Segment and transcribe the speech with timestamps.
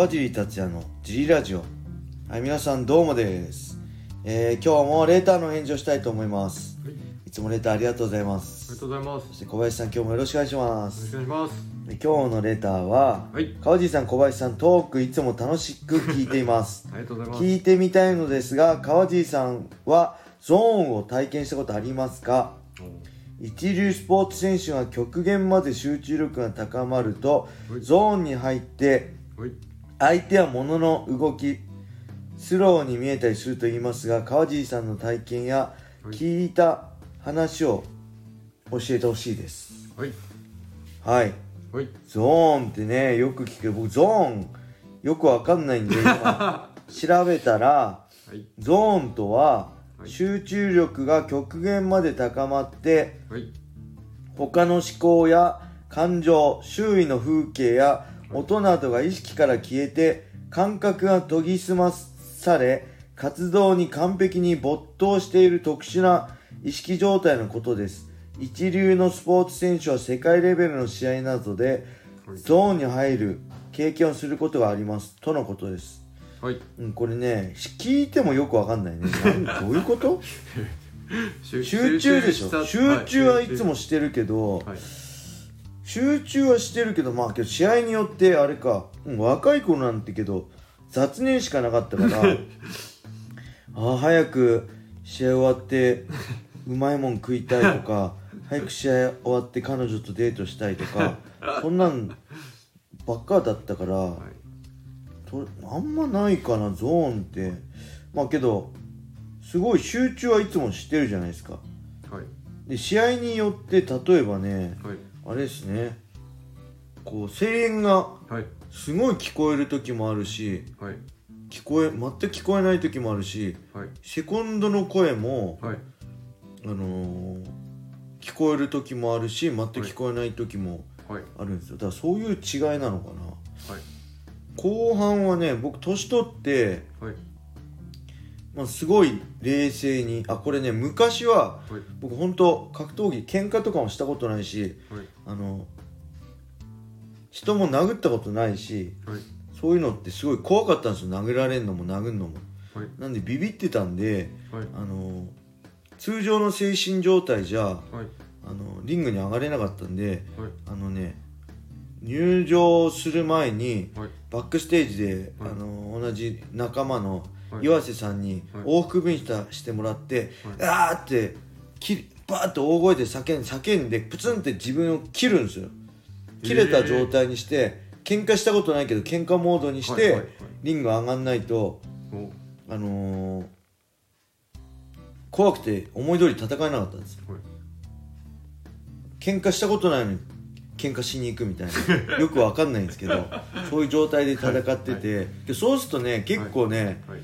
[0.00, 1.62] 川尻達也のジリラジオ。
[2.26, 3.78] はい皆さんどうもです、
[4.24, 6.80] えー、今日もレーターの返事をしたいと思います。
[6.82, 6.94] はい、
[7.26, 9.28] いつもレーターありがとうございまありすがとうございます。
[9.28, 11.10] そして小林さん今日もよろしくお願いしまよろしす。
[11.10, 11.86] くお願いします。
[11.86, 13.54] で今日のレーターは、はい。
[13.60, 16.88] 川尻さん小林さんトークいつも楽しく聞いています。
[16.94, 17.44] ありがとうございます。
[17.44, 22.54] 聞いてみたいのですが川尻さんはゾーンを体験したことありますか？
[23.38, 27.82] 一流スポーツ選手が極限まで集中力が高まるとはい。
[27.82, 29.52] ゾーンに入ってはい、
[30.00, 31.58] 相手は物の動き
[32.38, 36.14] スローに見えたりすると言いますが川尻さんの体験やはい。
[36.14, 36.84] 聞いた
[37.22, 37.84] 話を
[38.70, 39.92] 教えてほしいです。
[39.94, 40.12] はい、
[41.04, 41.32] はい。
[41.70, 43.72] はい、ゾーンってねよく聞く。
[43.72, 44.48] 僕ゾーン
[45.02, 46.70] よくわかんないんで今。
[46.88, 50.08] 調べたらはい、ゾーンとははい。
[50.08, 53.52] 集中力が極限まで高まってはい、
[54.38, 62.86] 他の思考や感情周囲の風景や音などが意識から消えて感覚が研ぎ澄まされ
[63.16, 68.08] 活動に完璧に没頭している特殊な意識状態のことです。
[68.38, 71.86] 一流のスポーツ選手は世界レベルの試合などで
[72.26, 72.38] はい。
[72.38, 73.40] ゾーンに入る
[73.72, 75.16] 経験をすることがあります。
[75.20, 76.04] とのことです、
[76.40, 79.02] はい、うん、これね聞いてもよくわかんないね。
[79.60, 80.20] どういうこと？
[81.42, 82.64] 集集中でしょ。
[82.64, 84.78] 集中はいつもしてるけど、はい、
[85.90, 90.48] 集中はしてるけどまあけど試合によってあれか、うん若い頃なんてけど
[90.88, 92.22] 雑念しかなかったから
[93.74, 94.68] ああ早く
[95.02, 96.06] 試合終わって
[96.68, 98.14] うまいもん食いたいとか
[98.48, 98.92] 早く試合
[99.24, 101.18] 終わって彼女とデートしたいとか
[101.60, 102.16] そんなん
[103.04, 104.16] ばっかだったから、は
[105.26, 107.52] い、とあんまないかなゾーンって。
[108.14, 108.72] まあけど
[109.42, 111.54] すごい集中はいつもしてるじゃないですか。
[112.10, 114.96] はい、で試合によって例えばねはい、
[115.30, 115.96] あれですね。
[117.04, 120.96] こう声援がはい、すごい聞こえる時もあるしはい、
[121.48, 125.78] 聞こえ全く聞こえない時もあるしはい、セコンドの声も、はい、
[126.64, 127.44] あのー
[128.20, 131.76] 聞こえる時もあるし全く聞こえない時もはい、あるんですよ。
[131.76, 133.22] だからそういう違いなのかな。
[133.22, 133.82] はい、
[134.56, 137.14] 後半はね僕年取って、はい、
[138.60, 140.22] まあ、すごい冷静に。
[140.28, 145.64] あこれね昔ははい、僕本当格闘技喧嘩とかもしたことないしはい、あの
[147.30, 149.18] 人も殴ったことないしはい、
[149.58, 151.10] そういうのってすごい怖かったんですよ。
[151.10, 152.34] 殴られんのも殴るのも。
[152.74, 155.24] はい、なんでビビってたんではい、あの
[155.96, 157.80] 通常の精神状態じゃはい、
[158.44, 161.16] あのリングに上がれなかったんではい、あのね
[162.02, 165.50] 入場する前にはい、バックステージで、はい。
[165.50, 168.64] あの同じ仲間のはい岩瀬さんにはい。
[168.64, 170.68] 往復分したしてもらって、はい。
[170.68, 171.36] あーって
[171.78, 175.68] きバーッと大声で叫ん叫んでプツンって自分を切るんですよ。
[176.42, 180.28] 切れた状態にして、喧嘩したことないけど喧嘩モードにして、はいはいはい。
[180.62, 181.80] リング上がんないと
[182.12, 182.30] お。
[182.68, 183.46] あのー
[185.30, 187.14] 怖くて思い通り戦えなかったんです。
[187.14, 187.40] よはい、
[189.20, 190.18] 喧嘩したことないのに
[190.76, 191.68] 喧嘩しに行くみたい
[192.08, 192.18] な。
[192.18, 193.26] よくわかんないんですけど
[193.70, 197.20] そういう状態で戦ってて、でそうするとね結構ね、はい、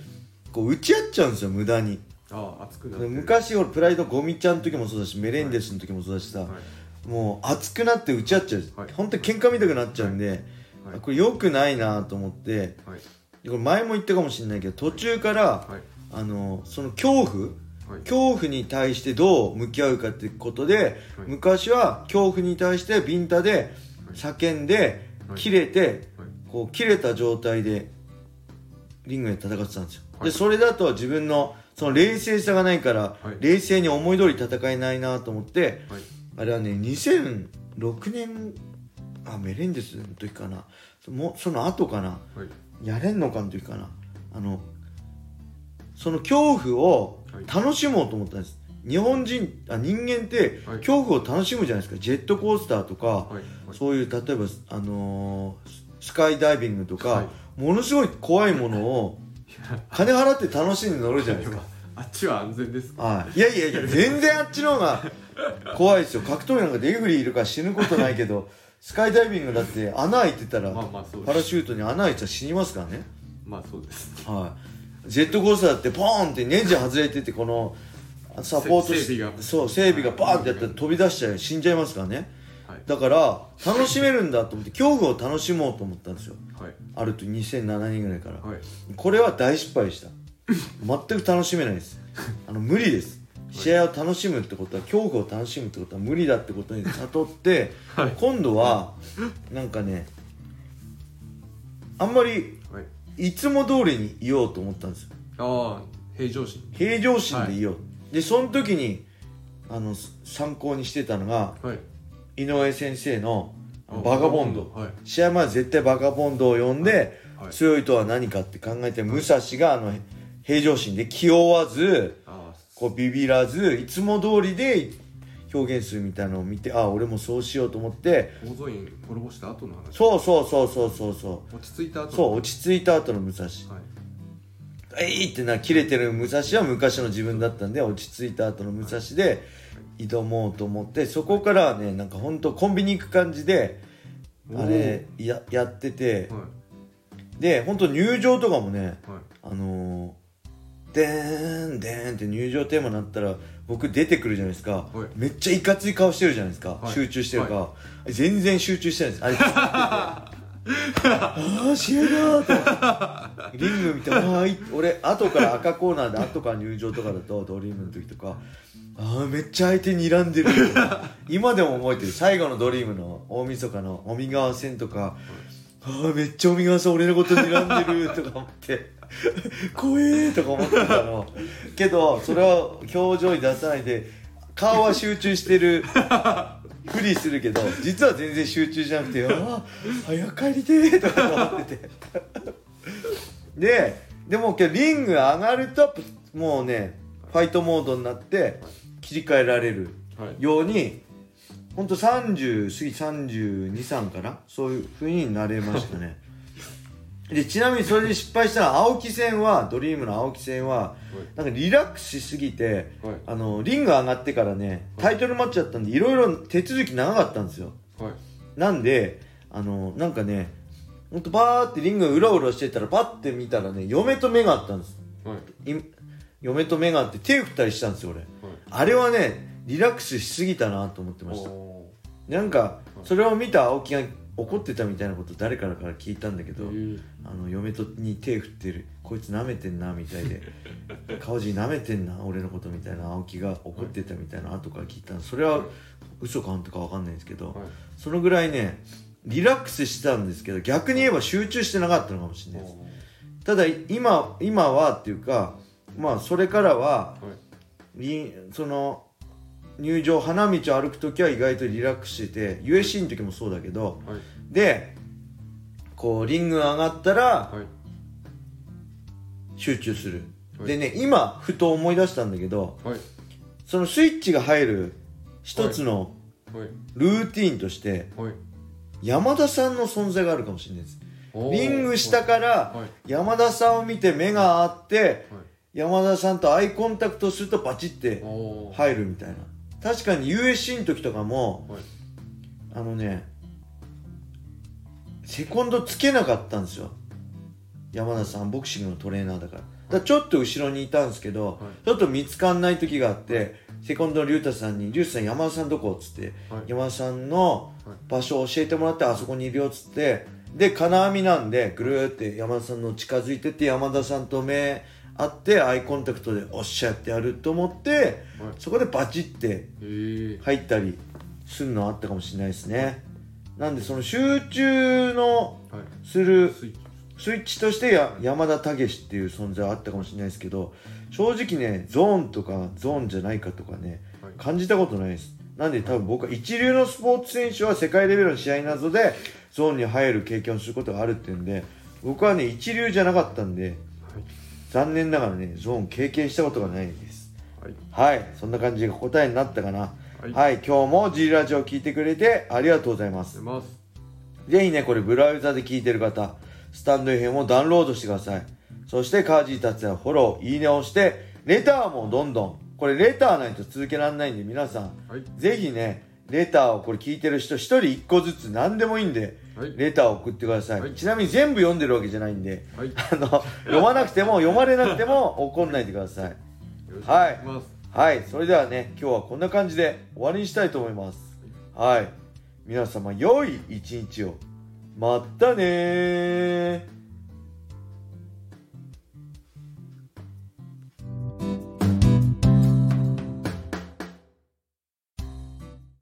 [0.57, 2.01] こう打ち合っちゃうんですよ無駄に。
[2.31, 3.07] ああ、熱くなって。
[3.07, 6.47] 昔俺プライドゴミちゃんの時もそうだしメレンデスの時もそうだしさ、は
[7.05, 8.93] い、もう熱くなって打ち合っちゃう、はい。
[8.95, 10.41] 本当に喧嘩見たくなっちゃうんで、はい。
[10.97, 13.01] あこれよくないなと思ってはい、
[13.47, 15.81] これ前も言ったかもしれないけど途中から、はい、
[16.15, 17.49] あのその恐怖
[17.89, 20.95] はい、恐怖に対してどう向き合うかってことで、はい。
[21.27, 23.75] 昔は恐怖に対してビンタで
[24.15, 25.39] 叫んで、はい。
[25.39, 25.81] 切れて、
[26.17, 27.91] はい、こう切れた状態で
[29.07, 33.37] リングで戦ってたんですよ、はいでそれだと自分のその冷静さがないから、はい。
[33.41, 36.03] 冷静に思い通り戦えないなと思ってはい、
[36.39, 38.55] あれはね2006年
[39.27, 40.65] あメレンデスの時かな。
[41.09, 42.09] もうその後かな。
[42.09, 42.19] は
[42.83, 43.91] い、やれんのかの時かな。
[44.35, 44.61] あの
[45.95, 50.79] その恐怖を楽しもうと思ったんです、日本人あ人間ってはい。
[50.79, 52.01] 恐怖を楽しむじゃないですか。
[52.01, 53.29] ジェットコースターとか、
[53.73, 57.27] そういう例えば、あのースカイダイビングとか、はい。
[57.61, 59.19] ものすごい怖いものを
[59.91, 61.63] 金払って楽しんで乗るじゃないですか。
[61.97, 63.03] あっちは安全ですか？
[63.03, 65.03] はい、いやいやいや全然あっちの方が
[65.77, 66.21] 怖いですよ。
[66.21, 68.51] 格闘技なんかデグリーいるから死ぬことないけど
[68.81, 73.03] スカイダイビングだって穴開いてたらまあまあパラシュートに穴開いたら死にますからね。
[73.47, 74.29] まあそうです。
[74.29, 74.55] は
[75.07, 77.75] い、ジェットコースターだってポーンってネジ外れててこの
[78.43, 79.43] サポートしせ整備が。
[79.43, 82.17] そう整備がバーンってやったら飛び出しちゃう死んじゃいますからね。
[82.17, 82.27] はい、
[82.87, 86.37] だから楽しめるんだと思って恐怖を楽しもうと思ったんですよ。
[86.59, 88.61] はい、あると2007年ぐらいから、はい、
[88.95, 90.09] これは大失敗でした。
[90.85, 92.01] 全く楽しめないです。
[92.47, 93.21] あの無理です。
[93.51, 98.17] 試合を楽しむってことは恐怖を楽しむってことは無理だってことに悟って、はい。
[98.19, 98.95] 今度は
[99.53, 100.07] なんかね
[101.99, 103.29] あんまりはい。
[103.29, 105.09] いつも通りにいようと思ったんですよ。
[105.39, 105.83] ああ
[106.17, 106.63] 平常心。
[106.73, 109.05] 平常心でいよう、でその時に
[109.69, 109.95] あの
[110.25, 111.79] 参考にしてたのがはい
[112.37, 113.55] 井上先生の
[113.89, 114.71] あバガボンド。
[114.75, 114.91] はい。
[115.05, 117.51] 試合前は絶対バガボンドを呼んで、はい。
[117.53, 119.93] 強いとは何かって考えて武蔵があの
[120.43, 124.91] 平常心で気負わずああこうビビらずいつも通りで
[125.53, 129.93] 表現するみたいなのを見てあ俺もそうしようと思って大蔵院滅ぼした後の話。
[129.93, 133.45] そうそうそうそうそうそ落ち着いた後うそう落ち着いた後の武蔵。
[133.45, 133.53] はい。
[134.99, 139.43] えいってな切れてる武蔵は昔の自分だったんで落ち着いた後の武蔵で
[139.99, 143.81] 挑もうと思ってそこからはねなんかほんとコンビニ行く感じで
[144.55, 146.45] あれややってては
[147.39, 148.99] で本当入場とかもね
[149.43, 155.09] あのー、でーんでーんって入場テーマになったら僕出てくるじゃないですか、はい。
[155.17, 156.93] めっちゃいかつい顔してるじゃないですか、はい。
[156.93, 157.73] 集中してるか、
[158.07, 159.25] 全然集中してないです。
[159.25, 160.36] あれ
[161.05, 161.35] あ
[161.73, 163.57] あ試合だーと。
[163.57, 164.59] リング見てああい。
[164.73, 168.37] 俺後から赤コーナーで後から入場とかだとドリームの時とか
[168.99, 170.51] ああめっちゃ相手睨んでる。
[171.29, 172.13] 今でも覚えてる。
[172.13, 175.17] 最後のドリームの大晦日の尾身川戦とか、
[175.83, 178.11] ああめっちゃ尾身川さん俺のこと睨んでる。
[178.15, 178.97] とか思って。
[179.75, 181.27] 怖えとか思ってたの。
[181.77, 184.11] けどそれは表情に出さないで
[184.57, 185.85] 顔は集中してる
[186.87, 189.65] ふりするけど実は全然集中じゃなくて「ああ
[190.07, 191.91] 早帰りて」とか思ってて。
[193.57, 195.95] ででもけどリング上がると
[196.35, 196.99] もうね
[197.33, 198.61] ファイトモードになって
[199.01, 200.43] 切り替えられるはい。
[200.43, 201.03] ように
[201.75, 204.39] ほんと30過ぎ323かな？
[204.49, 206.17] そういう風になれましたね
[207.29, 210.95] でちなみにそれで失敗したら青木戦はドリームの青木戦は
[211.35, 213.15] なんかリラックスしすぎてはい。
[213.27, 217.73] あのリング上がってからねタイトルマッチだったんでいろいろ手続き長かったんですよ。
[217.99, 218.13] はい。
[218.57, 219.21] なんで
[219.51, 220.53] あのなんかね
[221.11, 224.99] ほんとバーってリングうろうろしてたらパッて見たらね嫁と目があったんです。
[225.25, 225.35] は
[225.65, 225.71] い。
[225.71, 225.83] い
[226.43, 228.21] 嫁と目があって手振ったりしたんですよ俺。
[228.21, 228.29] はい。
[228.71, 231.51] あれはねリラックスしすぎたなと思ってました。
[231.51, 231.87] お
[232.29, 234.01] なんかそれを見た青木が
[234.37, 238.87] 怒ってたみたいなこと誰からから聞いたんだけどーへあの嫁とに手振ってる。
[239.03, 240.43] こいつ舐めてんなみたいで。
[241.21, 245.21] 顔尻舐めてんな俺のことみたいな青木が怒ってたみたいな後から聞いたの。
[245.21, 245.65] それは
[246.21, 247.55] 嘘か本当か分かんないんですけど、はい。
[247.97, 248.83] そのぐらいね
[249.25, 252.75] リラックスしてたんですけど逆に言えば集中してなかったのかもしれないです。
[253.45, 255.59] ただ今今はっていうか
[255.97, 258.03] まあそれからははい。
[258.03, 259.06] りその
[259.79, 264.19] 入場花道を歩く時は意外とリラックスしてて USC の時もそうだけどはい。
[264.51, 264.95] で
[265.95, 267.67] こうリング上がったらはい。
[269.59, 270.25] 集中する、
[270.59, 270.69] はい。
[270.69, 273.01] でね今ふと思い出したんだけどはい。
[273.67, 274.93] そのスイッチが入る
[275.43, 276.15] 一つの
[276.55, 276.69] はい。
[276.95, 278.33] ルーティーンとしてはい。
[279.03, 281.01] 山田さんの存在があるかもしれないです。
[281.35, 283.11] リング下からはい。
[283.11, 285.47] 山田さんを見て目が合ってはい。
[285.75, 288.25] 山田さんとアイコンタクトするとバチって
[288.73, 289.35] 入るみたいな
[289.87, 291.81] 確かに USC の時とかもはい。
[292.75, 293.23] あのね
[295.25, 296.91] セコンドつけなかったんですよ。
[297.93, 299.59] 山田さんボクシングのトレーナーだか
[299.91, 299.99] ら。
[300.01, 301.57] だちょっと後ろにいたんですけど、はい。
[301.85, 306.63] ちょっと見つかんない時があってセコンドの竜太さんに「竜太さん山田さんどこ?」っつって、はい。
[306.67, 307.97] 山田さんのはい。
[308.09, 314.85] 場所を教えてもらってあそこにいるよっつってで金網なんでぐるーって山田さんの近づいてって山田さんと目
[315.19, 318.15] 合ってアイコンタクトでおっしゃってやると思ってはい。
[318.59, 319.69] そこでバチって
[320.45, 320.97] 入ったり
[321.47, 323.05] するのあったかもしれないですね。
[323.57, 326.07] なんでその集中のはい。
[326.07, 326.53] する
[327.19, 330.75] スイッチとしてや山田武史っていう存在はあったかもしれないですけど
[331.11, 334.33] 正直ねゾーンとかゾーンじゃないかとかねはい。
[334.37, 335.35] 感じたことないです。
[335.57, 339.15] なんで多分僕は一流のスポーツ選手は世界レベルの試合などで
[339.53, 341.65] ゾーンに入る経験をすることがあるっていうんで
[342.05, 343.75] 僕はね一流じゃなかったんではい
[344.71, 347.33] 残念ながらねゾーン経験したことがないです。
[347.93, 348.17] はい。
[348.19, 348.27] はい。
[348.39, 349.79] そんな感じが答えになったかな。
[349.81, 349.89] は
[350.29, 350.33] い。
[350.33, 353.37] はい、今日も G ラジオ聞いてくれてありがとうございます。
[353.37, 353.87] 出ます。
[354.49, 356.37] ぜひね、これブラウザで聞いてる方、
[356.73, 358.47] スタンド FM をダウンロードしてください。
[358.87, 362.59] そして、カージー達也フォロー、いいねを押して、レターもどんどん。
[362.77, 365.25] これレターないと続けられないんで、皆さん、はい。
[365.37, 370.81] ぜひね、レターをこれ聞いてる人、一人一個ずつ何でもいいんで、はいレターを送ってください。
[370.81, 373.27] はいちなみに全部読んでるわけじゃないんで、はいあの、
[373.65, 376.25] 読まなくても、読まれなくても 怒んないでください。
[376.25, 376.37] よ
[376.91, 377.37] ろしくお願い
[377.91, 381.19] はい、それではね、今日はこんな感じで終わりにしたいと思います。
[381.75, 382.09] はい、
[382.67, 384.35] 皆様良い一日を。
[384.99, 386.96] またねー。